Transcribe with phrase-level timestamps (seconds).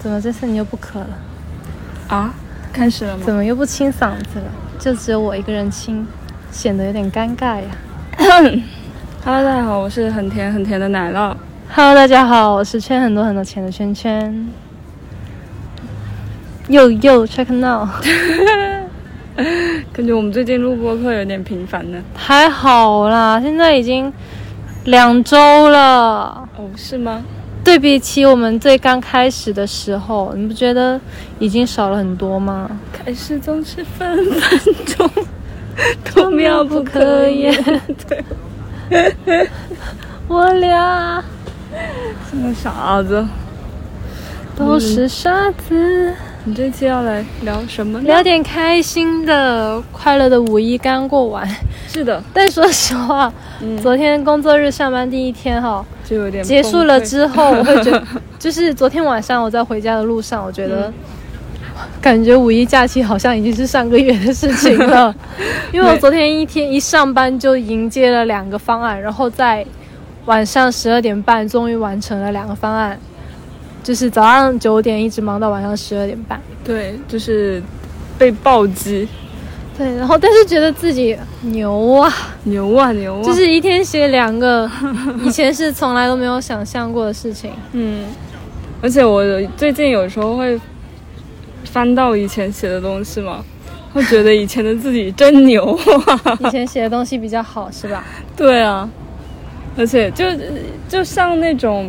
[0.00, 1.08] 怎么这次你又不渴了？
[2.08, 2.32] 啊，
[2.72, 3.22] 开始了吗？
[3.26, 4.50] 怎么又不清嗓子了？
[4.78, 6.06] 就只有我一个人清，
[6.52, 7.64] 显得有点尴尬呀。
[9.24, 11.34] Hello，大家好，我是很甜很甜的奶酪。
[11.74, 14.48] Hello，大家好，我是圈很多很多钱的圈圈。
[16.68, 17.86] 又又 check now，
[19.92, 21.98] 感觉我们最近录播课有点频繁呢。
[22.14, 24.12] 还好啦，现在已经
[24.84, 26.48] 两周了。
[26.56, 27.24] 哦，是吗？
[27.66, 31.00] 对比起我们最刚开始的时候，你不觉得
[31.40, 32.70] 已经少了很多吗？
[32.92, 35.10] 开始总是分分钟
[36.14, 37.52] 都妙不可言。
[38.88, 39.50] 对，
[40.28, 41.20] 我俩
[42.30, 43.26] 是个傻子。
[44.54, 46.14] 都是傻子。
[46.48, 48.04] 你这期要来聊什么呢？
[48.06, 51.44] 聊点开心的，快乐的五一刚过完，
[51.88, 58.00] 是的， 但说实话，嗯，昨天工作日上班第一天哈，就有点结束了之后，我会觉得，
[58.38, 60.86] 就是昨天晚上我在回家的路上，我觉得。
[60.86, 60.94] 嗯。
[62.00, 65.14] 感觉五一假期好像已经是上个月的事情了，
[65.72, 69.66] 因为我昨天一天一上班就迎接了两个方案，然后在
[70.24, 72.98] 晚上十二点半终于完成了两个方案，
[73.86, 76.40] 就是早上九点一直忙到晚上十二点半。
[76.64, 77.62] 对，就是
[78.18, 79.06] 被暴击，
[79.78, 83.22] 对，然后但是觉得自己牛啊，牛啊牛啊！
[83.22, 84.68] 就是一天写两个，
[85.24, 87.52] 以前是从来都没有想象过的事情。
[87.74, 88.06] 嗯，
[88.82, 89.22] 而且我
[89.56, 90.60] 最近有时候会
[91.62, 93.44] 翻到以前写的东西嘛，
[93.94, 96.36] 会觉得以前的自己真牛啊！
[96.40, 98.04] 以前写的东西比较好，是吧？
[98.36, 98.90] 对啊，
[99.78, 100.24] 而且就
[100.88, 101.88] 就像那种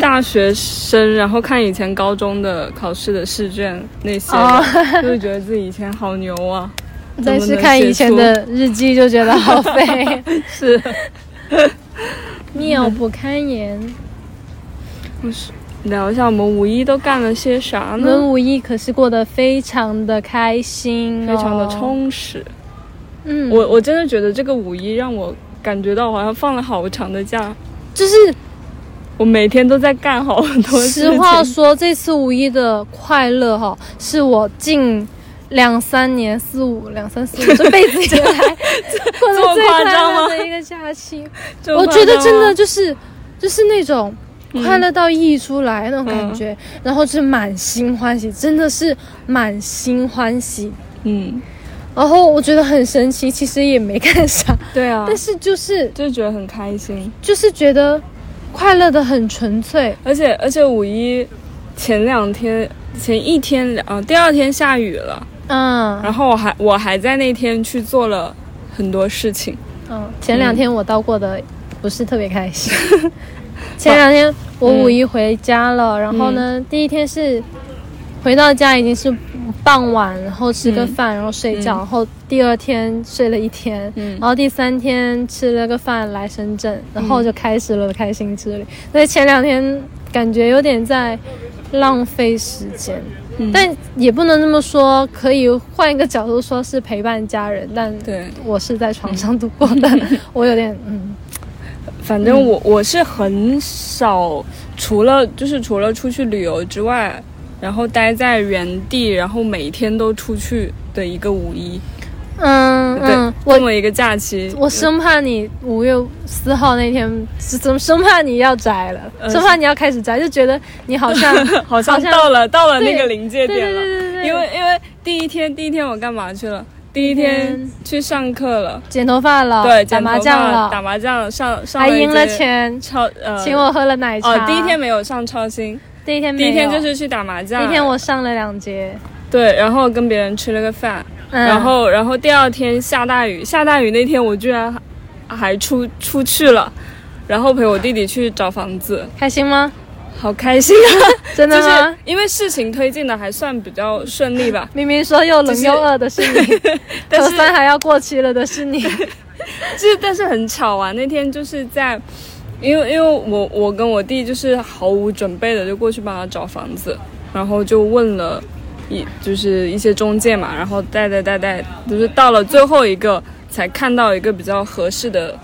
[0.00, 4.64] 大学生，然后看以前高中的考试的试卷那些，哦
[5.02, 6.70] 就会觉得自己以前好牛啊！
[7.24, 10.80] 但是看以前的日记就觉得好废， 是，
[12.54, 13.78] 妙不堪言。
[15.20, 15.52] 不是。
[15.84, 18.20] 聊一下我们五一都干了些啥我们呢？
[18.20, 21.66] 五一可是过得非常的开心、哦，非常的。
[21.68, 22.44] 充实。
[23.24, 27.54] 嗯，我我真的觉得这个五一让我感觉到好像放了好长的假，
[27.94, 28.14] 就是
[29.20, 31.02] 我每天都在干好多事情。
[31.02, 35.06] 实话说，这次五一的快乐哈，是我近
[35.50, 41.22] 两三年、四五、两三四五这辈子以来过这么得最快乐的一个假期。
[41.68, 42.96] 我觉得真的就是
[43.38, 44.10] 就是那种
[44.54, 50.72] 嗯快乐到溢出来那种感觉，然后是满心欢喜，真的是满心欢喜。
[51.04, 51.42] 嗯，
[51.94, 58.00] 然后我觉得很神奇，其实也没干啥，对啊，但是就是就觉得很开心，就是觉得
[58.52, 59.94] 快乐的很纯粹。
[60.04, 61.26] 而且而且五一
[61.76, 62.68] 前两天
[63.00, 66.00] 前一天啊、第二天下雨了，嗯。
[66.02, 68.34] 然后我还我还在那天去做了
[68.76, 69.56] 很多事情，
[69.88, 71.40] 嗯，前两天我到过的
[71.80, 72.72] 不是特别开心。
[73.76, 77.42] 前两天我五一回家了，然后呢，第一天是
[78.22, 79.14] 回到家已经是
[79.64, 81.78] 傍晚，然后吃个饭，然后睡觉，嗯。
[81.78, 84.18] 然后第二天睡了一天，嗯。
[84.20, 88.66] 然后第三天吃了个饭来深圳，然后就开始了开心之旅。
[88.92, 89.82] 所以前两天
[90.12, 91.18] 感觉有点在
[91.72, 93.00] 浪费时间。
[93.38, 93.50] 嗯。
[93.52, 97.94] 但也不能这么说，可以换一个角度说是陪伴家人，但，
[98.44, 99.88] 我是在床上度过的，
[100.34, 101.16] 我有点嗯，
[102.02, 104.44] 反正我我是很少，
[104.76, 107.22] 除了就是除了出去旅游之外，
[107.60, 111.80] 然后待在原地，然后每天都出去的一个五一，
[112.38, 115.94] 对，嗯嗯，这我么一个假期，我生怕你五月
[116.26, 121.34] 四号那天是怎么生怕你要摘了，呃生怕你要开始摘，就觉得你好像
[121.68, 126.64] 好像到了到了那个临界对对点了，对对对，因为因为第一天第一天我干嘛去了？
[126.92, 134.28] 第一天去上课了，剪头发了，对，打麻将了，打麻将了上上一还赢了钱，超呃，请我喝了奶茶。
[134.28, 138.96] 哦，第一天没有上超星，第一天第一天就是去打麻将，第一天我上了两节，
[139.30, 144.72] 对，然后跟别人吃了个饭，嗯，然后然后第二天下大雨，下大雨那天我居然
[145.28, 146.72] 还还出出去了，
[147.26, 149.70] 然后陪我弟弟去找房子，开心吗？
[150.18, 150.92] 好开心啊！
[151.34, 151.88] 真的就吗？
[151.90, 156.38] 是因为事情推进的还算比较顺利吧，明明说又冷又饿的是你，
[157.16, 158.82] 核酸还要过期了的是你。
[159.78, 161.98] 就是但是很巧啊，那天就是在，
[162.60, 166.96] 因为因为我我跟我弟就是毫无准备的就过去帮他找房子，
[167.32, 168.42] 然后就问了
[168.88, 175.34] 一就是一些中介嘛，然后带带带带，就是到了最后一个才看到一个比较合适的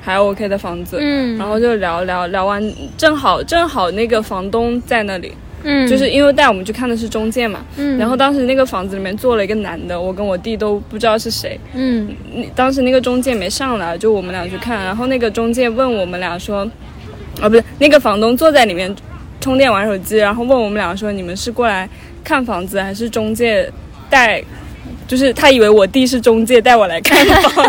[0.00, 2.62] 还 OK 的房子，嗯，然后就聊聊聊完，
[2.96, 5.32] 正好正好那个房东在那里，
[5.68, 12.08] 嗯，就是因为带我们去看的是中介嘛，嗯，然后当时那个房子里面坐了一个男的，我跟我弟都不知道是谁，嗯。
[12.54, 16.58] 当时那个中介没上来，就我们俩去看，然后那个中介问我们俩说，
[17.40, 18.94] 啊，不是那个房东坐在里面
[19.40, 21.88] 充电玩手机，然后问我们俩说：“你们是过来
[22.22, 23.68] 看房子还是中介
[24.08, 24.40] 带？”
[25.08, 27.64] 就是他以为我弟是中介带我来看房，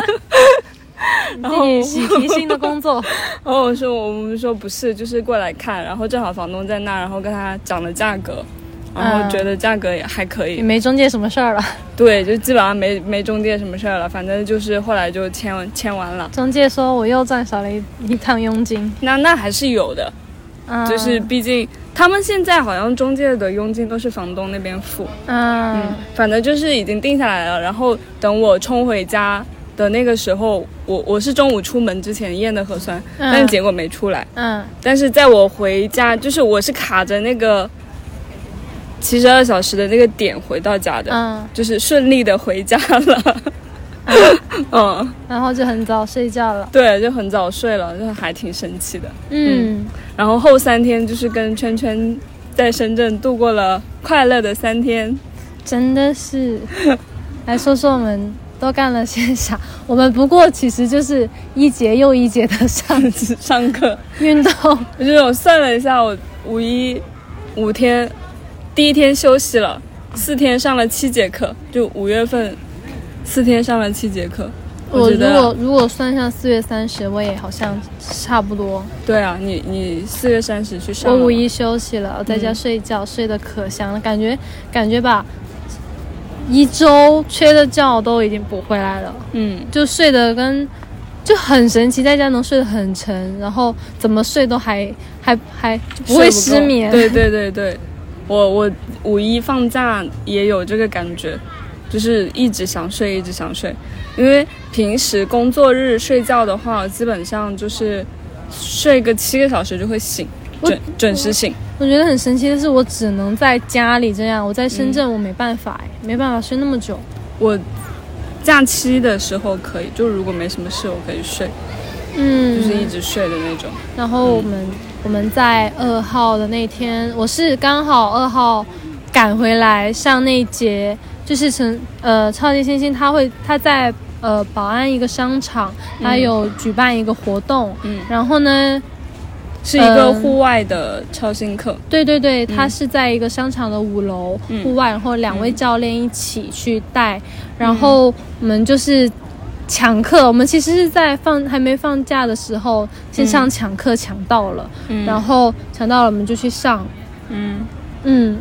[1.41, 3.03] 然后自 己喜提新的工作，
[3.43, 8.43] 然 后我说我们说不是，就是过来看，然后正好房东在那，然后跟他讲了价格，
[8.95, 11.63] 然后觉得价格也还可以，也没中介什么事儿了。
[11.95, 16.29] 对，就基本上没没中介什么事儿了，反正就是后来就签签完了。
[16.33, 20.11] 中介说我又赚少了一一趟佣金，那那还是有的，
[20.67, 27.61] 嗯就是毕竟他们现在好像中介的佣金都是房东那边付，嗯嗯，反正就是已经定下来了。
[27.61, 29.43] 然后等我冲回家
[29.77, 34.27] 的那个时候，我我是中午出门之前验的核酸，嗯但是结果没出来。
[34.33, 37.69] 嗯但是在我回家，就是我是卡着那个
[38.99, 43.41] 七十二小时的那个点回到家的，嗯，就是顺利的回家了。
[44.71, 46.67] 嗯，然后就很早睡觉了。
[46.71, 49.07] 对，就很早睡了，就还挺神奇的。
[49.29, 49.85] 嗯，
[50.15, 52.17] 然后后三天就是跟圈圈
[52.55, 55.15] 在深圳度过了快乐的三天。
[55.63, 56.59] 真的是。
[57.45, 59.59] 来说说我们都干了些啥？
[59.85, 63.01] 我们不过其实就是一节又一节的上
[63.39, 64.85] 上课，运动。
[64.97, 67.01] 我就我算了一下，我五一
[67.55, 68.09] 五天，
[68.73, 69.81] 第一天休息了，
[70.15, 72.55] 四天上了七节课，就五月份
[73.23, 74.49] 四天上了七节课。
[74.89, 78.81] 我如觉得果如果算上四月三十，我也好像差不多。
[79.05, 84.39] 对啊，你你四月三十去上，我五一休息了，我在家睡觉，睡得可香了，感觉
[84.71, 85.25] 感觉吧，
[86.49, 90.67] 一周缺的觉都已经补回来了，嗯，就睡得跟
[91.23, 94.89] 就很神奇，在家能睡得很沉，然后怎么睡都还
[95.21, 96.89] 还还不会失眠。
[96.89, 97.77] 对对对对，
[98.27, 98.71] 我我
[99.03, 101.37] 五一放假也有这个感觉，
[101.89, 103.75] 就是一直想睡，一直想睡。
[104.17, 108.05] 因为平时工作日睡觉的话，基本上就是
[108.49, 110.25] 睡个七个小时就会醒，
[110.63, 111.53] 准准时醒。
[111.79, 116.99] 我觉得很神奇的是，我只能在家里这样，我在深圳我没办法哎，没办法睡那么久。
[117.37, 117.57] 我
[118.43, 121.49] 假期的时候可以，就如果没什么事，我可以睡，
[122.15, 123.69] 嗯，就是一直睡的那种。
[123.95, 124.65] 然后我们、
[125.03, 128.65] 我们在二号的那天，我是刚好二号
[129.11, 135.71] 赶回来上那一节，就是成呃超级星星他会他在呃宝安一个商场，
[136.01, 137.99] 他有举办一个活动，嗯。
[138.09, 138.81] 然后呢，
[139.67, 144.63] 是一个嗯户外的超新课，对对对，它是在一个商场的五楼、嗯。
[144.63, 147.21] 户外，然后两位教练一起去带，
[147.57, 148.07] 然后
[148.39, 149.11] 我们就是。
[149.69, 155.05] 抢课，我们其实是在放还没放假的时候，线上抢课抢到了，嗯。
[155.05, 156.87] 然后抢到了我们就去上，
[157.27, 157.59] 嗯，
[158.03, 158.37] 嗯，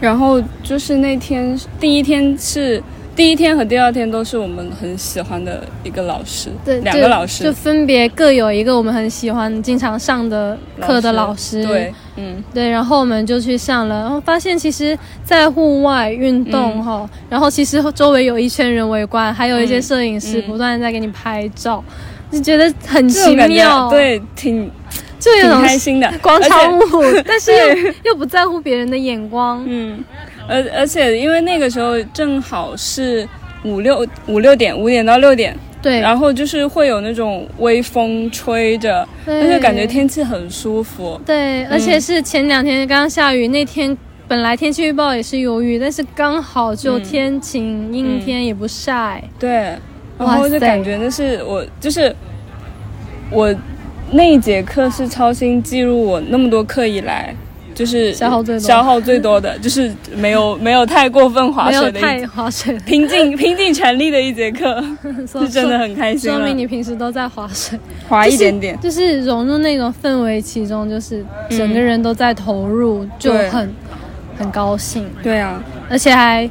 [0.00, 2.82] 然后就是那天第一天是
[3.18, 7.42] 第一天和第二天都是我们很喜欢的一个老师，对，两个老师。
[7.42, 12.40] 就分别各有一个我们很喜欢、经常上的课的老师，对，嗯。
[12.54, 16.44] 对，然后我们就去上了，然后发现其实，在户外运嗯。
[16.52, 21.82] 动哈、然后其实周围有一圈人围观，还有一些嗯摄影师嗯不断在给你拍照，
[22.30, 24.70] 就觉得很奇妙，对，挺
[25.18, 26.82] 就有种挺开心的， 广场舞，
[27.26, 30.04] 但是又又不在乎别人的眼光，嗯，
[30.48, 33.28] 而而且因为那个时候正好是
[33.64, 41.20] 五六五六点，五点到六点，对，然后就是会有那种微风吹着，对而且感觉天气很舒服。
[41.26, 49.22] 对，而嗯且是前两天刚刚下雨，那天本来天气预报也是有雨，但是刚好就嗯天晴，阴天也不晒。
[49.38, 49.76] 对，
[50.18, 52.14] 然后就感觉那是我就是
[53.30, 53.54] 我
[54.12, 57.34] 那一节课是超新记录我那么多课以来。
[57.78, 58.60] 就是消耗最多。
[58.60, 64.82] 消耗最多的，就是没有 没有太过分划水的一太划水，拼尽拼尽全力的一节课，
[65.30, 68.76] 说是真的很开心了说明你平时都在划水，划一点点。
[68.80, 73.72] 就是融入那种氛围其中，就是整个人都在投入，就很
[74.36, 76.50] 很高兴，对啊，而且还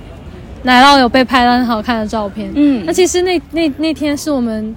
[0.63, 2.49] 奶酪有被拍到很好看的照片。
[2.55, 2.85] 嗯。
[2.85, 4.73] 那其实那那那天是我们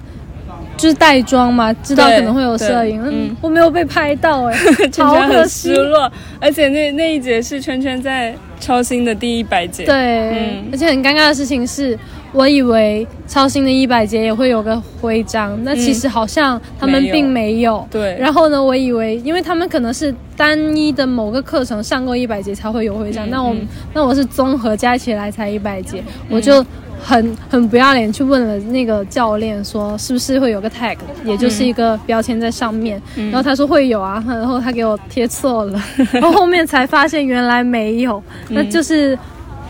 [0.81, 3.35] 就是带妆嘛，知道可能会有摄影，嗯。
[3.39, 4.57] 我没有被拍到哎、
[4.91, 5.75] 圈好可圈很失惜。
[5.75, 9.93] 落，而且那那一节是圈圈在超新的第一百节，对，
[10.31, 10.65] 嗯。
[10.71, 11.97] 而且很尴尬的事情是，
[12.31, 17.13] 我以为超新的一百节也会有个徽章，那其实好像他们没有。
[17.13, 17.87] 并没有。
[17.91, 18.17] 对。
[18.19, 26.65] 然后呢，我以为，因为他们可能是单一的某个课程上过一百节才会有徽章，嗯那我嗯那我是综合加起来才一百节，我就
[27.03, 33.31] 很很不要脸去问了那个教练说是不是会有个 tag，也就是一个标签在上面，嗯。
[33.31, 35.81] 然后他说会有啊，然后他给我贴错了，
[36.13, 38.55] 然后后面才发现原来没有，嗯。
[38.55, 39.17] 那就是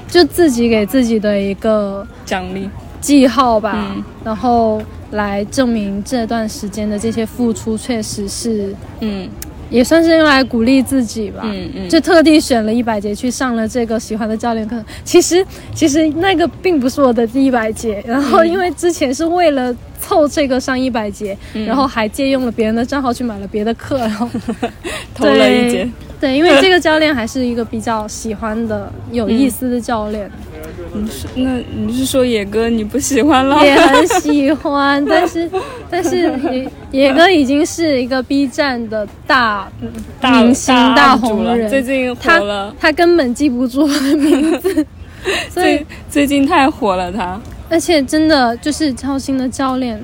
[0.08, 2.70] 就自己给自己的一个奖励，
[3.00, 4.04] 记号吧，嗯。
[4.24, 9.28] 然后来证明这段时间的这些付出确实是，嗯
[9.72, 11.42] 也算是用来鼓励自己吧。
[11.46, 14.84] 嗯嗯，就特地选了一百节去上了这个喜欢的教练课。
[15.04, 24.30] 其实，其实那个并不是我的第一百节，然后因为之前是为了凑这个上一百节，嗯然后还借用了别人的账号去买了别的课，然后
[25.16, 25.90] 偷了一节。
[26.22, 30.30] 对，因为 这个教练还是一个比较喜欢的、有意思的教练，
[30.94, 33.66] 你 是那你是说野哥你不喜欢了？
[33.66, 35.50] 也很喜欢， 但是
[35.90, 39.68] 但是野野哥已经是一个 B 站的大
[40.22, 44.86] 大明星、大红人，最近火他了，他根本记不住我的名字，
[45.50, 47.42] 所以最最近太火了他。
[47.68, 49.98] 而且真的就是超新的教练，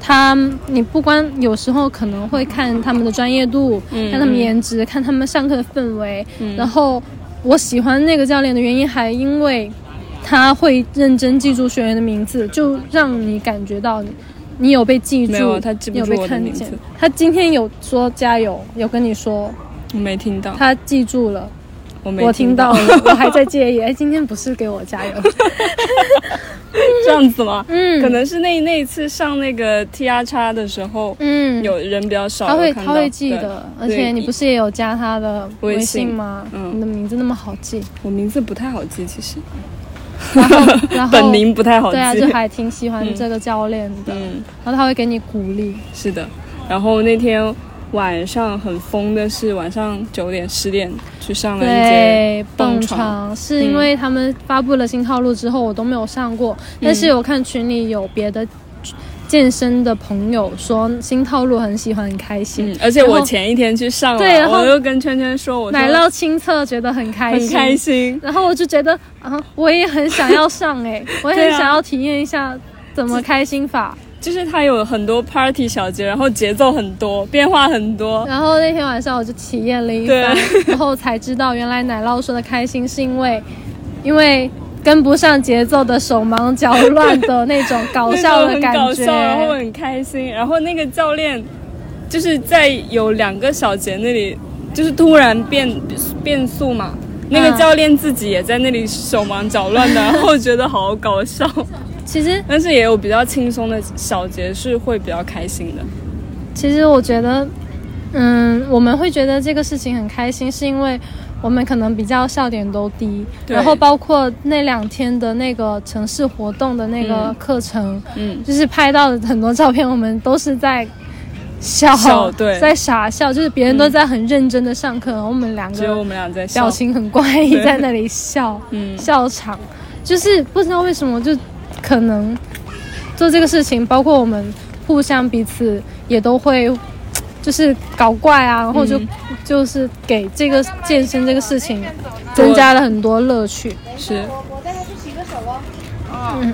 [0.00, 0.34] 他
[0.66, 6.56] 你不光有时候可能会看他们的专业度，嗯看他们颜值，看他们上课的氛围，嗯。
[6.56, 7.02] 然后
[7.42, 9.70] 我喜欢那个教练的原因还因为
[10.24, 14.10] 他会认真记住学员的名字，就让你感觉到你
[14.58, 16.38] 你有被记住，他记不你有住被看见。
[16.38, 16.64] 我的名字。
[16.98, 19.52] 他今天有说加油，有跟你说。
[19.92, 21.50] 我没听到，他记住了，
[22.04, 23.80] 我没我听到了，我还在介意。
[23.82, 25.12] 哎，今天不是给我加油，
[27.04, 27.64] 这样子吗？
[27.68, 31.62] 嗯，可能是那那一次上那个 T R 叉的时候，嗯。
[31.62, 36.46] 有人比较少，他会他会记得，而且你不是也有加他的微微信吗？
[36.52, 36.72] 嗯。
[36.74, 39.36] 你的名字那么好记，我名字不太好记，其实。
[40.34, 40.56] 然后
[40.90, 41.96] 然后 本名不太好记。
[41.96, 43.14] 对啊，就还挺喜欢嗯。
[43.14, 46.26] 这个教练的，嗯，然后他会给你鼓励，是的。
[46.68, 47.42] 然后那天
[47.92, 58.46] 晚上很疯的是晚上九点十点去上了一节对，蹦蹦床，是因为他们发布了新套路之后，我都没有上过，但是我看群里有别的
[59.26, 62.72] 健身的朋友说新套路很喜欢，很开心。
[62.72, 67.40] 嗯，，而且我前一天去上了，对然后我又跟圈圈说，我说奶酪亲测觉得很开心。
[67.40, 72.56] 很心，开心，然后我就觉得啊，我也很想要上哎、 我也很想要体验一下
[72.94, 73.96] 怎么开心法。
[74.20, 78.26] 就是它有很多 party 小节，然后节奏很多，变化很多。
[78.26, 80.36] 然后那天晚上我就体验了一番，
[80.66, 83.42] 然后才知道原来奶酪说的开心是因为，
[84.04, 84.50] 因为
[84.84, 89.06] 跟不上节奏的手忙脚乱的那种搞笑的感觉。
[89.06, 90.30] 然后很开心。
[90.30, 91.42] 然后那个教练
[92.08, 94.36] 就是在有两个小节那里，
[94.74, 95.66] 就是突然变
[96.22, 96.92] 变速嘛。
[97.32, 101.48] 那个教练自己也在那里手忙脚乱的，然后觉得好搞笑。
[102.10, 105.82] 其实但是也有比较轻松的小节是会比较开心的。
[106.52, 107.46] 其实我觉得，
[108.14, 111.00] 嗯，我们会觉得这个事情很开心，是因为
[111.40, 113.54] 我们可能比较笑点都低，对。
[113.54, 120.84] 然后包括那两天的那个城市活动的那个课程，嗯，就是拍到的很多照片，我们都是在
[121.60, 122.58] 笑，笑对。
[122.58, 126.62] 在傻笑，就是别人都在很认真的上课，然后我们两个只有我们俩在笑。
[126.62, 126.70] 表。
[126.72, 128.98] 情很怪异，在那里笑，嗯。
[128.98, 129.56] 笑场，
[130.02, 131.32] 就是不知道为什么，就
[131.82, 132.36] 可能
[133.16, 134.52] 做这个事情，包括我们
[134.86, 136.70] 互相彼此也都会。
[137.42, 139.08] 就是搞怪啊，然后就、嗯
[139.46, 141.82] 就是给这个健身这个事情
[142.34, 143.74] 增加了很多乐趣。
[143.96, 145.38] 是，我带他去洗个手
[146.10, 146.36] 哦。
[146.42, 146.52] 嗯，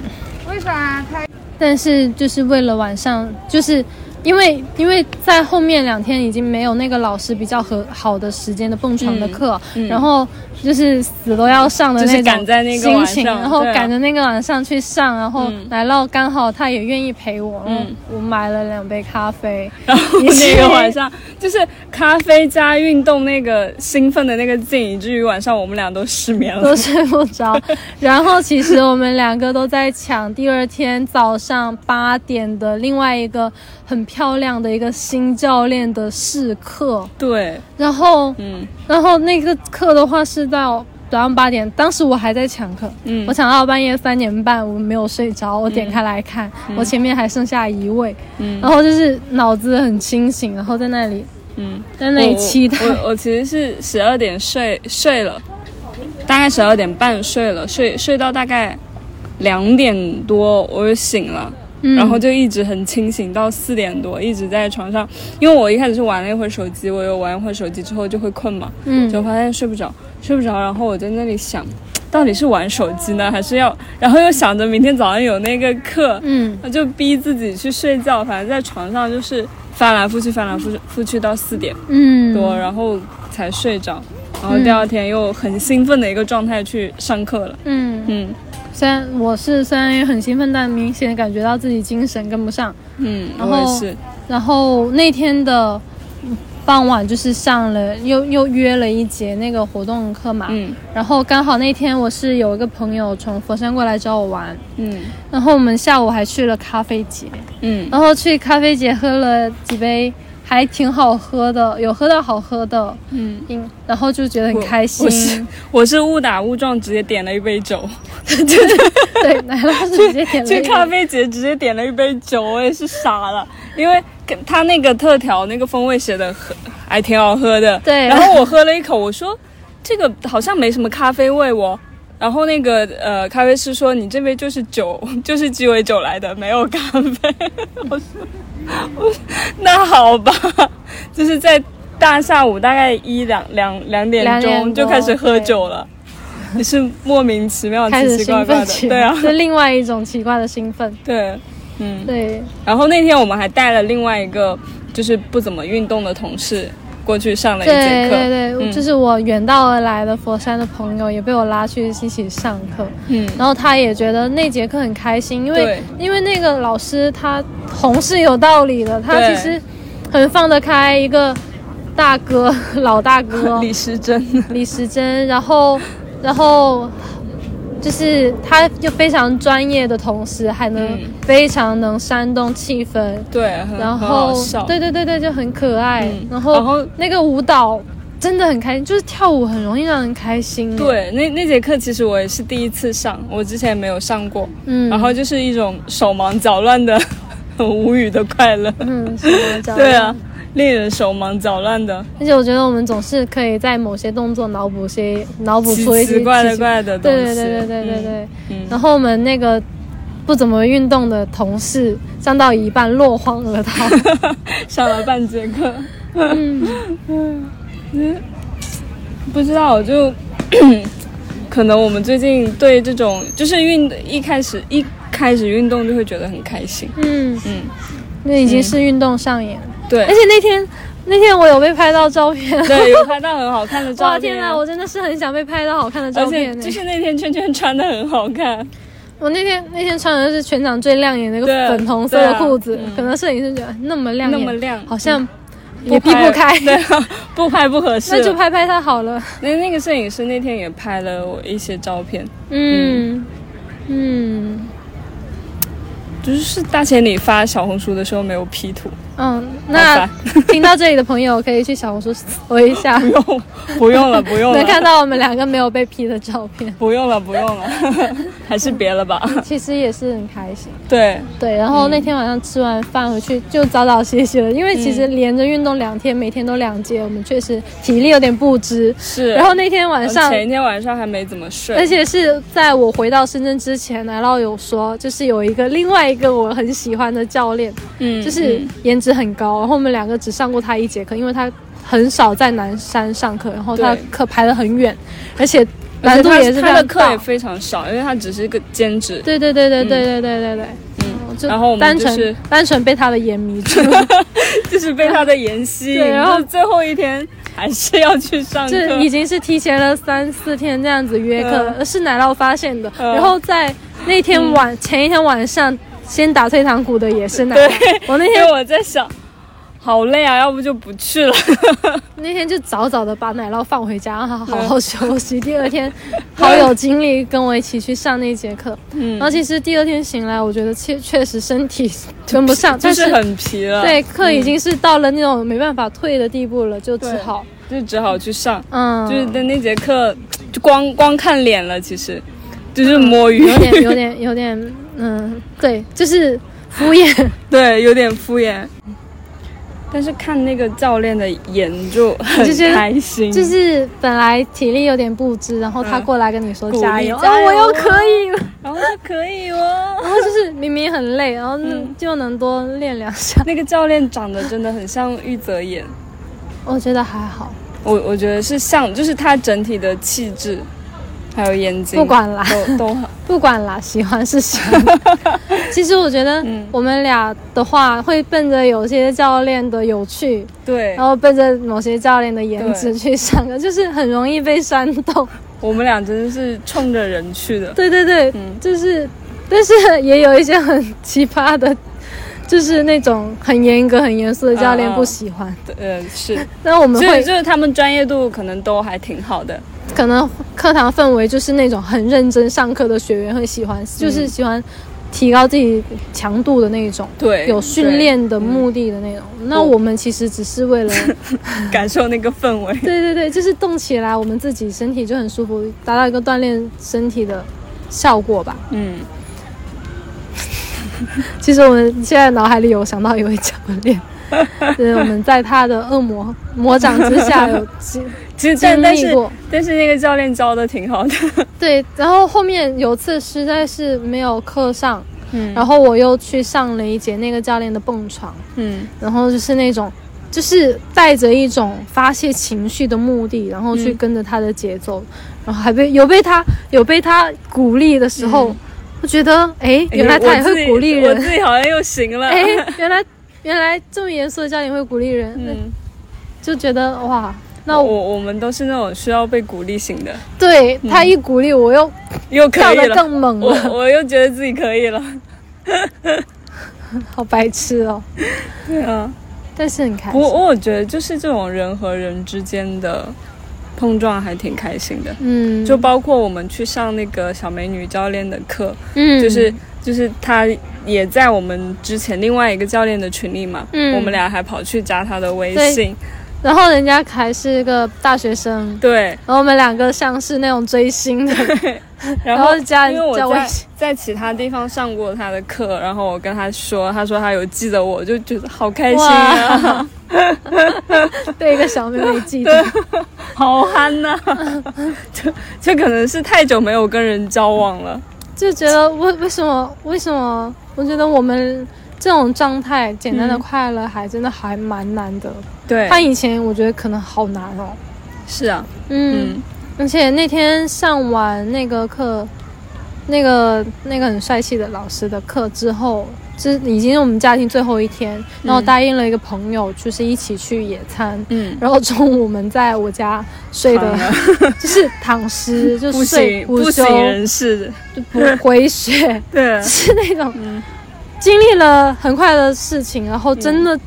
[0.49, 1.27] 为啥他？
[1.59, 3.85] 但是就是为了晚上，就是
[4.23, 10.27] 因为因为在后面两天已经没有那个老师比较和好的时间的蹦床的课，嗯嗯然后
[10.63, 12.91] 就是死都要上的就是那种赶在那个
[13.25, 21.59] 然后赶着那个晚上去上，然后嗯奶酪刚好他也愿意陪我，嗯我买了两杯咖啡，然后 那个晚上就是
[21.91, 26.77] 咖啡加运动那个兴奋的那个劲，以至于晚上我们俩都失眠了都。
[26.77, 27.61] 睡不着。
[27.99, 33.51] 然后其实我们两个都在抢第二天早上八点的另外一个
[33.85, 37.09] 很漂亮的一个新教练的试课。
[37.19, 43.25] 对，然后，嗯然后那个课的话是到早上八点，当时我还在抢课，嗯。
[43.27, 48.61] 我抢到半夜三点半，我没有睡着，我点开来看，我前面还剩下一位，嗯。
[48.61, 51.25] 然后就是脑子很清醒，然后在那里
[51.57, 55.41] 嗯，在那里期待，我我我其实是十二点睡睡了，
[56.27, 58.77] 大概十二点半睡了，睡睡到大概
[59.39, 61.53] 两点多我就醒了。
[61.87, 65.09] 嗯然后就一直很清醒到四点多，一直在床上。
[65.39, 70.59] 因为我一开始是玩了一会儿手机，我有玩一会儿手机之后就会困嘛，嗯就发现睡不着，睡不着。
[70.59, 71.65] 然后我在那里想，
[72.11, 73.77] 到底是玩手机呢，还是要？
[74.01, 78.25] 然后又想着明天早上有那个课，嗯就逼自己去睡觉。
[78.25, 82.99] 反正在床上就是翻来覆去，翻来覆去覆去到四点嗯，多，然后
[83.31, 84.03] 才睡着。
[84.43, 87.59] 然后第二天又很兴奋的一个状态去上课了。
[87.65, 88.03] 嗯。
[88.07, 88.29] 嗯
[88.77, 92.75] 虽然我是虽然也很兴奋，但明显感觉到自己精神跟不上。
[92.99, 93.97] 嗯，然后是。
[94.29, 95.81] 然后那天的
[96.67, 100.75] 傍晚就是上了又又约了一节那个活动课嘛，嗯。
[100.93, 105.05] 然后刚好那天我是有一个朋友从佛山过来找我玩，嗯。
[105.31, 107.29] 然后我们下午还去了咖啡节，
[107.63, 107.89] 嗯。
[107.91, 110.13] 然后去咖啡节喝了几杯
[110.49, 115.05] 还挺好喝的，有喝到好喝的，嗯，嗯，然后就觉得很开心。
[115.05, 117.87] 我是心，我是误打误撞直接点了一杯酒，
[118.25, 126.57] 对，奶酪是直接点了一个去咖啡节直接点了一杯酒，我也是傻了，因为跟他那个特调那个风味写的很
[126.89, 128.07] 还挺好喝的，对。
[128.07, 129.37] 然后我喝了一口，我说
[129.83, 131.77] 这个好像没什么咖啡味哦。
[132.19, 137.35] 然后那个呃，咖啡师说你这杯就是酒， 就是鸡尾酒来的，没有咖啡。
[137.91, 138.07] 我说
[139.61, 140.33] 那好吧，
[141.13, 141.63] 就是在
[141.99, 145.87] 大下午大概一两两两点钟就开始喝酒了，
[146.57, 148.89] 也是莫名其妙、奇奇怪怪的。
[148.89, 151.39] 对啊，，是另外一种奇怪的兴奋， 对，
[151.79, 152.05] 嗯。
[152.07, 154.59] 对，然后那天我们还带了另外一个
[154.93, 156.71] 就是不怎么运动的同事
[157.07, 158.73] 过去上了一节对课，对对，嗯。
[158.73, 163.27] 就是我远道而来的佛山的朋友也被我拉去一起上课，嗯。
[163.39, 169.63] 然后他也觉得那节课很开心，因为因为那个老师他红是有道理的，他其实
[170.11, 171.33] 很放得开，一个
[171.95, 173.61] 大哥 老大哥。
[173.63, 175.81] 李时珍，李时珍，然后
[176.21, 176.91] 然后
[177.87, 181.01] 就是他就非常专业的同时，还能嗯。
[181.23, 184.35] 非常能煽动气氛，对，很然后，
[184.67, 186.05] 对对对对，就很可爱。
[186.05, 186.27] 嗯。
[186.33, 187.81] 然后那个舞蹈
[188.19, 197.01] 真的很开心，就是跳舞很容易让人开心。，对，那那节课其实我也是第一次上，我之前没有上过，嗯，然后就是一种手忙脚乱的、
[197.57, 199.79] 很无语的快乐，嗯，手忙脚乱。
[199.89, 200.17] 对啊，，
[200.57, 208.13] 令人手忙脚乱的、而且我觉得我们总是可以在某些动作脑补些脑补出一些奇怪的怪的东西，对对对对对对对。
[208.23, 208.57] 嗯，嗯。
[208.71, 209.63] 然后我们那个
[210.25, 213.87] 不怎么运动的同事上到一半落荒而逃。
[214.67, 215.75] 上了半节课，
[216.15, 216.67] 嗯，
[219.35, 220.11] 不知道，就
[221.51, 227.63] 可能我们最近对这种就是运一开始一开始运动就会觉得很开心，嗯，嗯，
[228.25, 229.61] 那已经是运动上瘾了。
[229.89, 230.03] 对。
[230.05, 230.69] 而且那天
[231.05, 232.63] 那天我有被拍到照片。
[232.67, 234.57] 对，有拍到很好看的照片哇，天哪！
[234.57, 238.67] 我真的是很想被拍到好看的照片就是那天圈圈穿的很好看，
[239.19, 242.93] 我那天那天穿的是全场最亮眼的一个粉红色的裤子，啊嗯。
[242.97, 245.27] 可能摄影师觉得那么亮眼，那么亮好像
[245.85, 248.17] 也避不开， 对啊，不拍不合适。
[248.17, 249.23] 那就拍拍它好了。
[249.41, 253.25] 那那个摄影师那天也拍了我一些照片，嗯
[253.87, 254.61] 嗯。
[256.25, 260.07] 就是大千里发小红书的时候没有 P 图，嗯，那
[260.49, 263.43] 听到这里的朋友可以去小红书搜一下，不用
[263.79, 267.65] 不用了，不用了，能看到我们两个没有被 P 的照片，不用了，不用了，
[268.49, 269.21] 还是别了吧。
[269.43, 270.71] 其实也是很开心。
[270.89, 278.95] 对，对，然后那天晚上吃完饭回去就早早歇息了，因为其实连着运动两天，每天都两节，我们确实体力有点不支。
[278.99, 279.33] 是。
[279.33, 288.69] 然后那天晚上，前一天晚上还没怎么睡，而且是在我回到深圳之前，奶酪有说，就是有一个另外一个我很喜欢的教练，嗯就是嗯。
[288.83, 291.51] 颜值很高，然后我们两个只上过他一节课，因为他
[291.85, 294.97] 很少在南山上课，然后他对课排得很远，
[295.39, 295.65] 而且
[296.03, 297.19] 难度也是非他的课也。
[297.19, 299.23] 非常少，因为他只是一个兼职。
[299.25, 300.67] 对对对对对对对对对，
[301.05, 303.81] 嗯，就然后我们单纯、就是单纯被他的颜迷住，
[304.69, 308.73] 就是被他的颜吸然后最后一天还是要去上课。
[308.73, 312.93] 这已经是提前了三四天这样子约课，嗯是奶酪发现的。
[312.99, 313.73] 嗯然后在
[314.07, 315.77] 那天晚、前一天晚上
[316.09, 317.69] 先打退堂鼓的也是奶对。
[318.07, 319.09] 我那天我在想，
[319.79, 321.35] 好累啊，要不就不去了。
[322.17, 325.41] 那天就早早的把奶酪放回家，让他好好休息。
[325.41, 325.93] 第二天
[326.35, 328.77] 好有精力跟我一起去上那节课。
[328.93, 331.91] 嗯然后其实第二天醒来，我觉得确确实身体
[332.31, 333.83] 跟不上， 就是很疲了。
[333.83, 338.65] 对课已经是到了那种没办法退的地步了，就只好就只好去上。
[338.71, 340.17] 嗯，就是的那节课，
[340.53, 342.23] 就光光看脸了，其实
[342.73, 346.39] 就是摸鱼，有点有点有点嗯，对，就是
[346.71, 347.31] 敷衍。
[347.51, 348.67] 对，有点敷衍。
[349.93, 358.39] 但是看那个教练的颜就很开心，就是本来体力有点不支，然后他嗯过来跟你说加油，加油啊，我又可以了。
[358.63, 359.57] 然后就可以哦。
[360.03, 361.57] 然后就是明明很累，然后
[361.97, 363.41] 就能多练两下。
[363.47, 365.85] 那个教练长得真的很像玉泽演，
[366.65, 367.55] 我觉得还好，
[367.85, 370.59] 我我觉得是像，就是他整体的气质，
[371.37, 373.11] 还有眼睛，不管啦，都都好。
[373.29, 374.83] 不管啦，喜欢是喜欢。
[375.71, 385.29] 其实我觉得嗯我们俩的话，会奔着有些教练的有趣，对然，后奔着某些教练的颜值去上课，就是很容易被煽动。
[385.61, 387.67] 我们俩真的是冲着人去的。
[387.75, 389.09] 对对对，嗯就是，
[389.49, 391.77] 但是也有一些很奇葩的
[392.47, 395.55] 就是那种很严格、很严肃的教练不喜欢。
[395.79, 399.59] 呃，是，那我们会就是就是他们专业度可能都还挺好的。
[399.95, 404.63] 可能课堂氛围就是那种很认真上课的学员会喜欢，嗯就是喜欢
[405.13, 409.23] 提高自己强度的那种，对，有训练的目的的那种。
[409.45, 410.93] 那我们其实只是为了，
[411.73, 412.75] 感受那个氛围。
[412.83, 417.43] 对对对，就是动起来，我们自己身体就很舒服，达到一个锻炼身体的
[417.89, 418.57] 效果吧。
[418.71, 418.99] 嗯，
[421.41, 423.99] 其实我们现在脑海里有想到一位教练，
[424.77, 428.05] 就是我们在他的恶魔魔掌之下有经
[428.37, 429.29] 其实经但但是。
[429.51, 431.15] 但是那个教练教的挺好的。
[431.59, 439.91] 对，然后后面有次实在是没有课上，嗯然后我又去上了一节那个教练的蹦床，嗯然后就是那种，
[440.31, 445.03] 就是带着一种发泄情绪的目的，然后去嗯跟着他的节奏，
[445.47, 448.55] 然后还被有被他有被他鼓励的时候，
[449.01, 452.29] 我觉得哎，原来他也会鼓励人我自，己好像又行了。
[452.29, 452.45] 哎，
[452.77, 453.05] 原来
[453.45, 455.73] 原来这么严肃的教练会鼓励人，嗯，
[456.43, 457.35] 就觉得哇，
[457.67, 461.93] 那我我我们都是那种需要被鼓励型的，对他一鼓励我又
[462.31, 462.95] 又可跳得以了。
[462.95, 465.03] 更猛我了，我又觉得自己可以了。
[467.11, 468.01] 好白痴哦，
[468.69, 469.13] 对啊，
[469.57, 470.31] 但是很开不心。
[470.31, 473.05] 过我觉得就是这种人和人之间的
[473.77, 475.15] 碰撞还挺开心的。
[475.19, 479.53] 嗯，就包括我们去上那个小美女教练的课，嗯，就是
[479.83, 480.47] 就是他
[480.87, 483.97] 也在我们之前另外一个教练的群里嘛，嗯。
[483.97, 485.95] 我们俩还跑去加他的微信，
[486.43, 491.35] 然后人家还是一个大学生，对，然后我们两个像是那种追星的，
[492.23, 493.37] 然 然后加因为我
[493.77, 499.87] 在其他地方上过他的课，然后我跟他说，他说他有记得我，就觉得好开心啊，
[501.37, 502.65] 被一个小妹妹记得。
[503.35, 504.19] 好憨呐、
[505.13, 508.01] 就就可能是太久没有跟人交往了，
[508.35, 510.55] 就觉得为为什么为什么？
[510.75, 511.67] 我觉得我们
[511.99, 513.39] 这种状态，简单的嗯。
[513.41, 515.31] 快乐还真的还蛮难的。
[515.67, 517.69] 对，他以前我觉得可能好难哦。
[518.27, 519.43] 是啊，嗯，嗯。
[519.79, 522.27] 而且那天上完那个课，
[523.09, 531.23] 那个那个很帅气的老师的课之后，这已经是我们家庭最后一天，然后答应了一个朋友，就是一起去野餐。
[531.29, 533.99] 嗯，然后中午我们在我家睡的，
[534.59, 540.63] 就是躺尸， 就不睡午休行不省，人事，就不回血， 对，是那种嗯。
[541.21, 543.79] 经历了很快乐的事情，然后真的、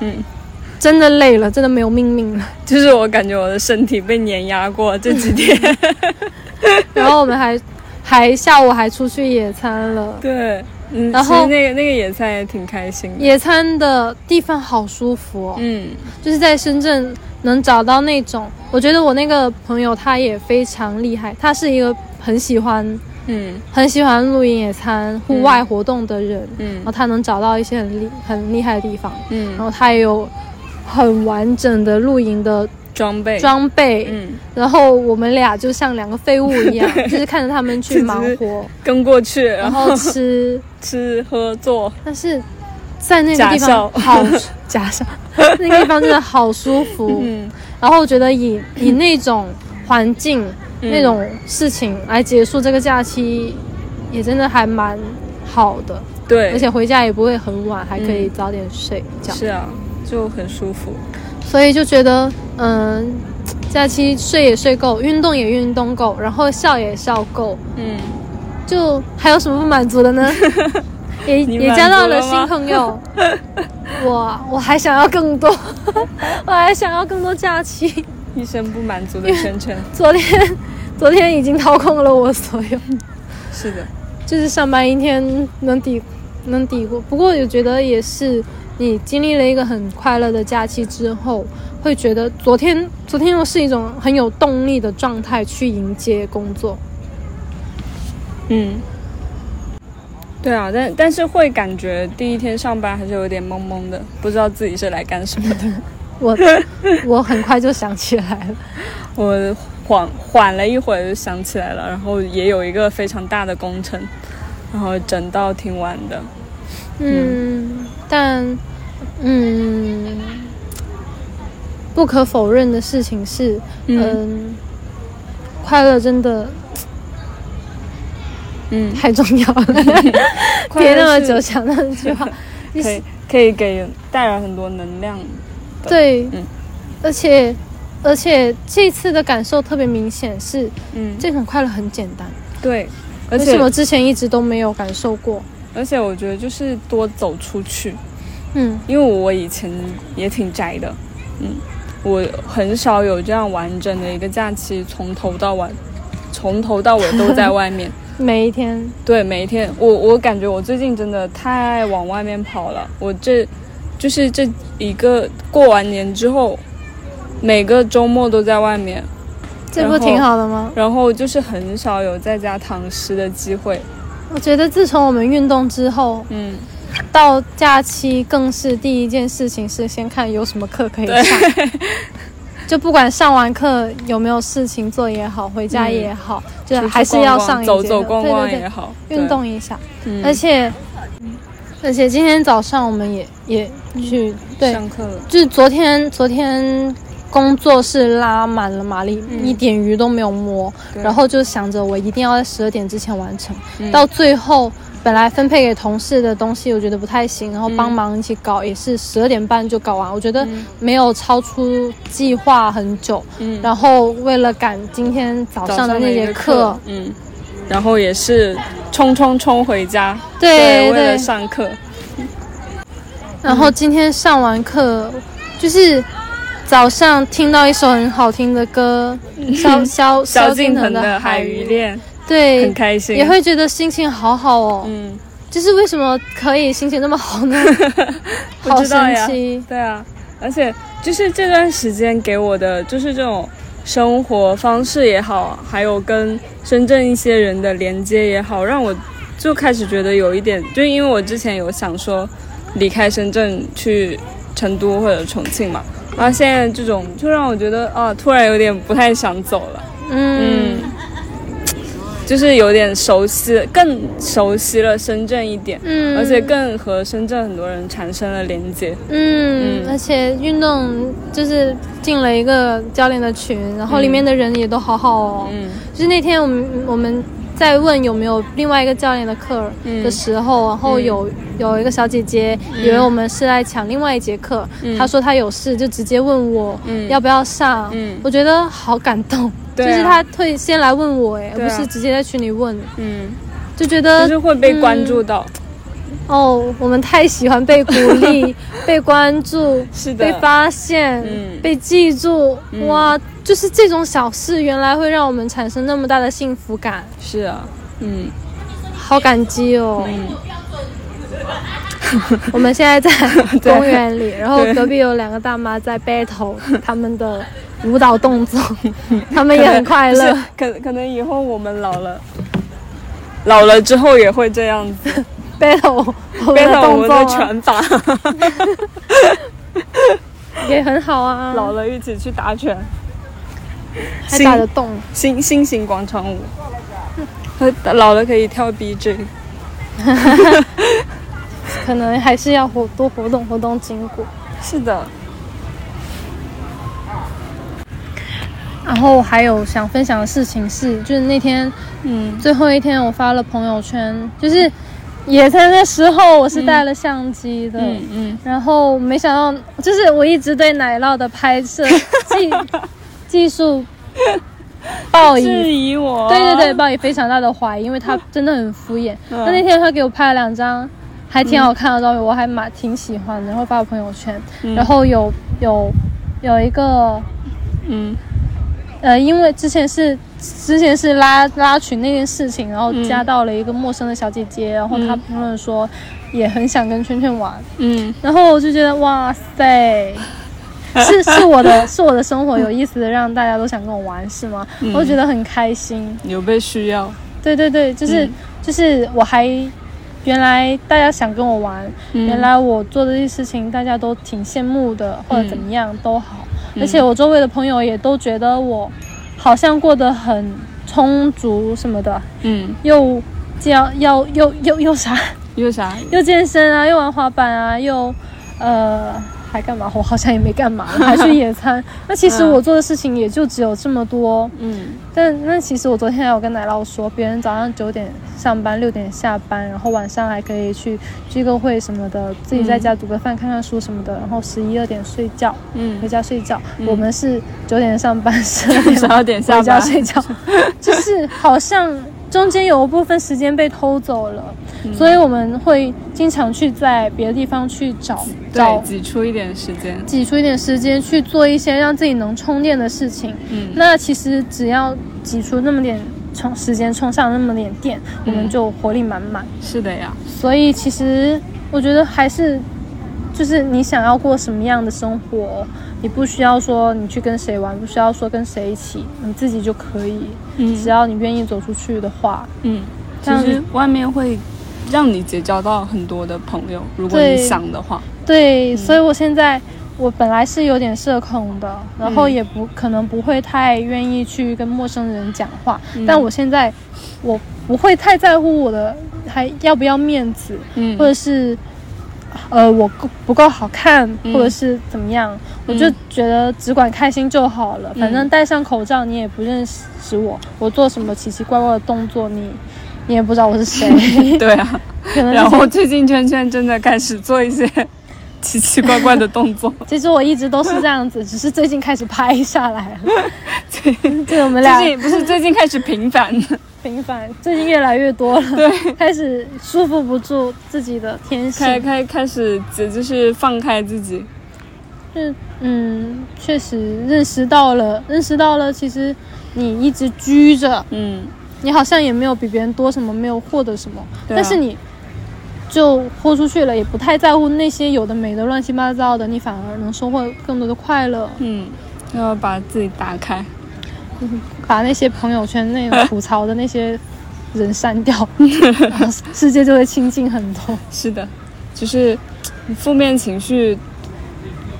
[0.00, 0.12] 嗯。
[0.78, 2.44] 真的累了，真的没有命命了。
[2.66, 5.58] 就是我感觉我的身体被碾压过这几天，
[6.94, 7.58] 然后我们还
[8.02, 10.18] 还下午还出去野餐了。
[10.20, 15.88] 对，嗯，然后那个那个野餐也挺开心的，野餐的地方好舒服哦，嗯。
[16.22, 22.84] 就是在深圳能找到那种，我觉得我那个朋友他也非常厉害，他是一个很喜欢
[23.26, 23.54] 嗯。
[23.72, 26.74] 很喜欢露营野餐、户外活动的人，嗯。
[26.76, 29.46] 然后嗯他能找到一些很厉很厉害的地方，嗯。
[29.52, 30.28] 然嗯，后他也有
[30.86, 42.40] 很完整的露营的装备，装备，嗯，然后我们俩就像两个废物一样， 就是看着他们去忙活，跟过去，然然后后吃， 吃喝做，但是
[42.98, 44.24] 在那个地方好
[44.66, 45.04] 假笑，
[45.58, 47.20] 那个地方真的好舒服。
[47.22, 49.46] 嗯，然后我觉得以以那种
[49.86, 50.90] 环境、嗯。
[50.90, 53.54] 那种事情来结束这个假期，
[54.12, 54.98] 也真的还蛮
[55.46, 59.32] 好的，对，而且回家也不会很晚，还可以早点睡觉。
[59.32, 59.68] 是啊，
[60.08, 60.92] 就很舒服，
[61.44, 63.12] 所以就觉得，嗯，
[63.68, 67.98] 假期睡也睡够，运动也运动够，然后笑也笑够，嗯，
[68.66, 70.30] 就还有什么不满足的呢？
[71.26, 72.96] 也也交到了新朋友，
[74.04, 75.50] 我我还想要更多，
[76.46, 78.04] 我还想要更多假期。
[78.36, 80.56] 一生不满足的圈圈，昨天
[80.98, 82.78] 昨天已经掏空了我所有，
[83.50, 83.78] 是的，
[84.26, 86.00] 就是上班一天能抵
[86.44, 87.00] 能抵过。
[87.08, 88.44] 不过我觉得也是，
[88.78, 91.44] 你经历了一个很快乐的假期之后，
[91.82, 96.76] 会觉得昨天昨天又是一种很有动力的状态去迎接工作。
[98.48, 98.74] 嗯。
[100.42, 105.64] 对啊，但但是会感觉第一天上班还是有点懵懵的，不知道自己是来干什么的。
[106.20, 106.36] 我
[107.04, 108.56] 我很快就想起来了，
[109.16, 114.00] 我缓缓了一会儿就想起来了，然后也有一个非常大的工程，
[114.72, 116.22] 然后整到挺晚的。
[117.00, 118.58] 嗯，但
[119.20, 120.18] 嗯，
[121.94, 124.54] 不可否认的事情是，嗯嗯，
[125.64, 126.48] 快乐真的
[128.70, 129.64] 嗯，太重要了。
[130.68, 132.28] 快乐是憋那么久想那句话，
[132.74, 135.18] 可以可以给带来很多能量。
[135.88, 136.44] 对，嗯
[137.02, 137.54] 而且
[138.02, 142.26] 而且这次的感受特别明显，是嗯，这种快乐很简单，
[142.60, 142.88] 对，
[143.30, 145.42] 而且为什么之前一直都没有感受过？
[145.76, 147.94] 而且我觉得就是多走出去，
[148.54, 149.70] 嗯因为我以前
[150.16, 150.92] 也挺宅的，
[151.40, 151.48] 嗯，
[152.02, 155.70] 我很少有这样完整的一个假期，从头到晚，
[156.32, 157.90] 从头到尾都在外面。
[158.18, 162.88] 每一天，对，每一天，我我感觉我最近真的太往外面跑了。
[162.98, 163.46] 我这
[163.98, 166.58] 就是这一个过完年之后，
[167.42, 169.04] 每个周末都在外面，
[169.70, 170.72] 这不挺好的吗？
[170.74, 173.78] 然后就是很少有在家躺尸的机会。
[174.32, 176.54] 我觉得自从我们运动之后，嗯，
[177.12, 181.40] 到假期更是第一件事情是先看有什么课可以上，
[182.66, 189.78] 就不管上完课有没有事情做也好，回家也好，就还是要上一节走走逛逛对对对，也好，运动一下。
[190.24, 190.72] 而且
[191.82, 195.20] 而且今天早上我们也也去对，上课了。
[195.28, 196.92] 就是昨天昨天
[197.30, 199.46] 工作室拉满了马力，嗯。
[199.46, 203.54] 一点鱼都没有摸，然后就想着我一定要在十二点之前完成。
[203.78, 203.90] 嗯。
[203.90, 204.70] 到最后，
[205.02, 207.76] 本来分配给同事的东西我觉得不太行，然后嗯。
[207.76, 210.12] 帮忙一起搞，也是十二点半就搞完。
[210.12, 210.64] 我觉得嗯。
[210.80, 213.22] 没有超出计划很久。
[213.38, 217.12] 嗯，然后为了赶今天早上的那节课，嗯，
[217.68, 218.56] 然后也是
[218.92, 221.68] 冲冲冲回家，对为了对，上课，
[223.42, 225.12] 然后今天上完课，
[225.58, 226.02] 就是
[226.66, 229.16] 早上听到一首很好听的歌，
[229.54, 234.84] 萧萧萧敬腾腾的《海鱼鱼恋》对很，开心，也会觉得心情好好哦。
[234.88, 235.16] 嗯，
[235.48, 237.56] 就是为什么可以心情那么好呢？
[238.62, 239.62] 不 好知道呀神奇。
[239.68, 240.04] 对啊，
[240.40, 243.48] 而且就是这段时间给我的就是这种
[243.84, 248.94] 生活方式也好，还有跟深圳一些人的连接也好，让我
[249.38, 252.28] 就开始觉得有一点，就因为我之前有想说
[252.74, 254.18] 离开深圳去
[254.56, 255.80] 成都或者重庆嘛，
[256.16, 260.78] 然后现在这种就让我觉得啊，突然有点不太想走了，嗯，
[262.24, 265.78] 就是有点熟悉，更熟悉了深圳一点。
[265.84, 275.48] 嗯，而且更和深圳很多人产生了连接，嗯，嗯而且运动就是进了一个教练的群，然后里面的人也都好好哦。
[275.52, 277.22] 嗯就是那天我们我们
[277.56, 280.04] 在问有没有另外一个教练的课嗯。
[280.04, 284.96] 的时候，然后有有一个小姐姐以为我们是来抢另外一节课，嗯。
[284.98, 287.08] 她说她有事，就直接问我嗯。
[287.08, 287.90] 要不要上。
[287.92, 288.18] 嗯。
[288.22, 289.52] 我觉得好感动，啊。
[289.76, 293.28] 就是她会先来问我，哎，而不是直接在群里问，嗯，
[293.76, 295.44] 就觉得就是会被关注到，
[296.26, 300.24] 哦，我们太喜欢被鼓励、 被关注、是的。
[300.24, 301.60] 被发现、嗯。
[301.62, 302.86] 被记住，嗯。
[302.88, 307.64] 哇，就是这种小事，原来会让我们产生那么大的幸福感，是啊，
[308.00, 308.28] 嗯。
[308.94, 310.04] 好感激哦。
[310.08, 310.26] 嗯，
[312.52, 313.10] 我们现在在
[313.62, 317.40] 公园里，然后隔壁有两个大妈在 battle 他们的
[317.84, 318.60] 舞蹈动作，
[319.32, 320.34] 他们也很快乐。
[320.34, 322.20] 是可可能以后我们老了，
[323.44, 325.24] 老了之后也会这样子，
[325.58, 326.14] battle
[326.46, 327.24] 我的动作啊。
[327.24, 327.82] 拳法，
[330.68, 332.76] 也很好啊，老了一起去打拳，
[334.28, 334.88] 还打得动。
[335.12, 336.38] 新新型广场舞，
[337.58, 339.16] 和老了可以跳 BJ，
[341.84, 344.24] 可能还是要活多活动活动筋骨。
[344.62, 345.06] 是的，
[348.84, 351.70] 然后还有想分享的事情是，就是那天
[352.02, 352.38] 嗯。
[352.38, 354.70] 最后一天我发了朋友圈，就是
[355.26, 361.84] 野餐的时候我是带了相机的，嗯嗯，然后没想到就是我一直对奶酪的拍摄
[362.28, 362.50] 技
[363.26, 363.84] 技术
[365.10, 365.72] 抱质。
[365.72, 369.14] 疑我，对对对，，抱以非常大的怀疑，因为他真的很敷衍。
[369.30, 370.88] 嗯那那天他给我拍了两张
[371.28, 374.40] 还挺好看的照片，我还蛮挺喜欢的，然后发我朋友圈。
[374.62, 375.90] 嗯然后有有
[376.40, 377.20] 有一个
[377.88, 378.16] 嗯
[379.02, 385.20] 呃，因为之前是之前是拉拉群那件事情，然后加到了一个陌生的小姐姐，然后她嗯。
[385.26, 385.88] 评论说
[386.32, 388.14] 也很想跟圈圈玩，嗯。
[388.20, 390.12] 然后我就觉得哇塞，
[391.04, 394.66] 是是我的是我的生活有意思的，让大家都想跟我玩是吗？
[394.80, 394.92] 嗯。
[394.92, 396.16] 我就觉得很开心。
[396.24, 397.10] 有被需要，
[397.42, 398.32] 对对对，就是、嗯。
[398.62, 399.46] 就是我还
[400.24, 402.26] 原来大家想跟我玩，嗯。
[402.26, 406.82] 原来我做的这些事情大家都挺羡慕的，或者怎么样都好，嗯。
[406.82, 408.90] 而且我周围的朋友也都觉得我
[409.36, 410.52] 好像过得很
[410.86, 413.22] 充足什么的，嗯，又
[413.64, 415.16] 要要又又又啥，
[415.54, 415.92] 又啥？
[416.10, 418.14] 又健身啊，又玩滑板啊，又
[418.58, 419.14] 呃
[419.50, 419.90] 还干嘛？
[419.94, 421.82] 我好像也没干嘛，还去野餐。
[422.08, 424.50] 那其实嗯我做的事情也就只有这么多。
[424.58, 428.06] 嗯但那其实我昨天还有跟奶酪说，别人早上九点
[428.36, 430.98] 上班，六点下班，然后晚上还可以去
[431.30, 435.56] 聚个会什么的，自己在家煮个饭、看看书什么的，然后十一二点睡觉，回
[436.02, 436.60] 嗯，家睡觉。
[436.86, 440.22] 我们是九点上班，十二点 十二点下回家班，睡觉，
[440.82, 441.90] 就是好像
[442.30, 444.42] 中间有一部分时间被偷走了，
[444.92, 449.96] 所以我们会经常去在别的地方去找找对，挤出一点时间。
[450.04, 453.34] 挤出一点时间去做一些让自己能充电的事情。
[453.50, 456.00] 嗯那其实只要挤出那么点
[456.34, 459.46] 充时间，充上那么点电，我们就活力满满。
[459.62, 462.60] 是的呀，所以其实我觉得还是，
[463.32, 465.66] 就是你想要过什么样的生活，
[466.02, 470.26] 你不需要说你去跟谁玩，不需要说跟谁一起，你自己就可以。
[470.56, 470.76] 嗯。
[470.76, 472.82] 只要你愿意走出去的话，嗯，
[473.22, 474.38] 其实外面会
[474.90, 478.00] 让你结交到很多的朋友，如果你想的话。
[478.24, 479.60] 对，所以我现在
[479.96, 482.32] 我本来是有点社恐的，然后嗯。
[482.32, 486.04] 也不可能不会太愿意去跟陌生人讲话，嗯。
[486.06, 486.72] 但我现在
[487.22, 488.94] 我不会太在乎我的
[489.26, 490.96] 还要不要面子，嗯。
[490.98, 491.56] 或者是
[492.50, 497.92] 呃我够不够好看，嗯或者是怎么样，我就觉得只管开心就好了。
[497.98, 502.50] 反正戴上口罩你也不认识我，我做什么奇奇怪怪的动作你
[503.06, 503.88] 你也不知道我是谁，
[504.38, 507.64] 对啊，可能然后最近圈圈真的开始做一些
[508.42, 509.72] 奇奇怪怪的动作。
[509.86, 513.22] 其实我一直都是这样子，只是最近开始拍下来了。
[513.82, 516.32] 对，这我们俩最近不是最近开始频繁，
[516.82, 518.56] 频繁，最近越来越多了。
[518.56, 521.66] 对，开始束缚不住自己的天性。
[521.66, 524.24] 开开开始就是放开自己。
[525.14, 529.16] 是嗯，确实认识到了，认识到了，其实
[529.54, 531.22] 你一直拘着，嗯，
[531.62, 534.76] 你好像也没有比别人多什么，没有获得什么，啊但是你
[535.68, 541.28] 就豁出去了，也不太在乎那些有的没的乱七八糟的，你反而能收获更多的快乐。
[541.38, 541.66] 嗯，
[542.14, 543.44] 要把自己打开。
[544.66, 546.98] 把那些朋友圈那种吐槽的那些
[547.52, 548.28] 人删掉，
[549.34, 550.78] 世界就会清静很多。
[550.90, 551.28] 是的，
[551.74, 552.18] 就是
[552.78, 553.76] 负面情绪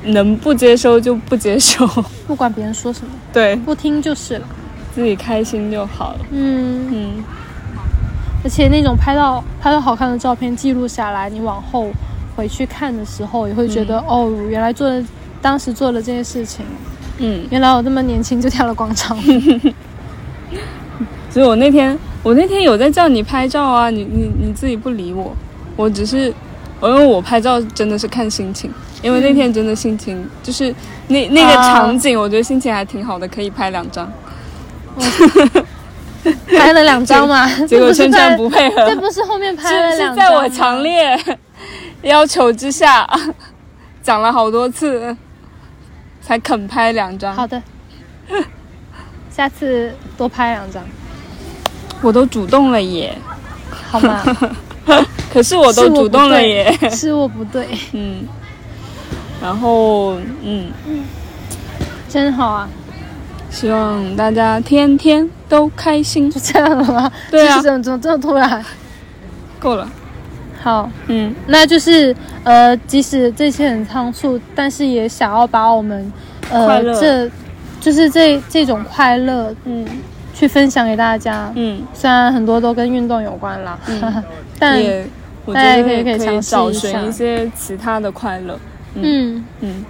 [0.05, 1.87] 能不接收就不接收，
[2.27, 4.46] 不管别人说什么，对不听就是了。
[4.94, 6.20] 自己开心就好了。
[6.31, 7.25] 嗯，嗯，
[8.46, 11.88] 而且那种拍到拍到好看的照片记录下来，你往后
[12.37, 15.04] 回去看的时候，也会觉得、哦，原来做的
[15.42, 16.64] 当时做了这些事情，
[17.18, 19.72] 嗯，原来我这么年轻就跳了广场舞。
[21.28, 25.35] 所以我那天我那天有在叫你拍照啊，你你你自己不理我，
[25.74, 26.32] 我只是。
[26.82, 28.70] 因为我拍照真的是看心情，
[29.02, 30.72] 因为那天真的心情、就是
[31.09, 34.09] 那那个啊场景，我觉得心情还挺好的，可以拍两张。
[36.47, 41.19] 拍了两张嘛，结果圈这不配合，这不是后面拍了两张是在我强烈
[42.03, 43.09] 要求之下，
[44.03, 45.17] 讲了好多次，
[46.21, 47.35] 才肯拍两张。
[47.35, 47.62] 好的，
[49.31, 50.83] 下次多拍两张，
[52.03, 53.17] 我都主动了耶，
[53.71, 54.23] 好吗？
[55.33, 56.73] 可是我都主动了耶。
[56.91, 58.27] 是我不对，嗯，
[59.43, 60.71] 然后嗯，
[62.09, 62.69] 真好啊！
[63.57, 66.31] 希望大家天天都开心。
[66.31, 67.11] 就这样了吗？
[67.31, 67.57] 对啊。
[67.57, 68.62] 就是怎么怎么这么突然？
[69.59, 69.90] 够了。
[70.62, 71.35] 好，嗯。
[71.47, 72.14] 那就是
[72.45, 76.12] 呃，即使这些很仓促，但是也想要把我们
[76.51, 77.31] 呃这
[77.81, 79.87] 就是这这种快乐嗯。
[80.35, 81.51] 去分享给大家。
[81.55, 83.79] 嗯，虽然很多都跟运动有关啦，
[84.61, 85.07] 但也
[85.47, 86.71] 我觉大家得可以可以一下。
[86.71, 88.59] 寻一些其他的快乐。
[88.97, 89.83] 嗯，嗯，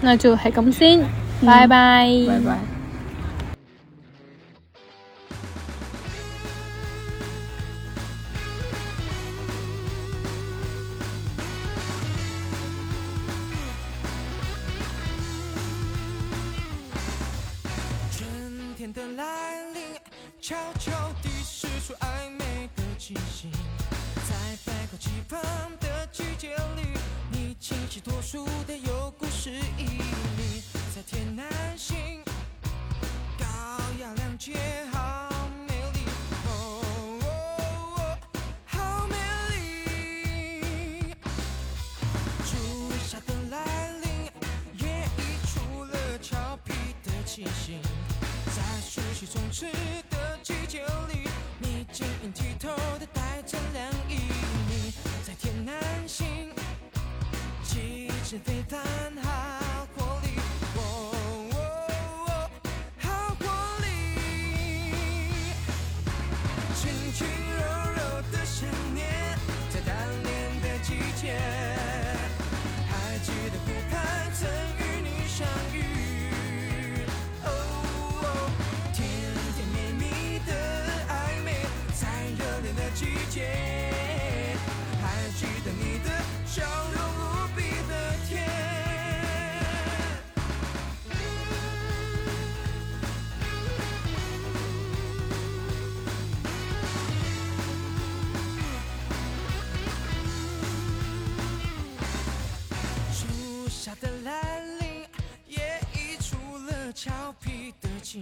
[0.00, 1.00] 那就係咁先，
[2.26, 2.73] 拜拜，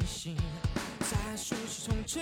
[0.07, 0.37] 心，
[1.01, 2.21] 在舒适充斥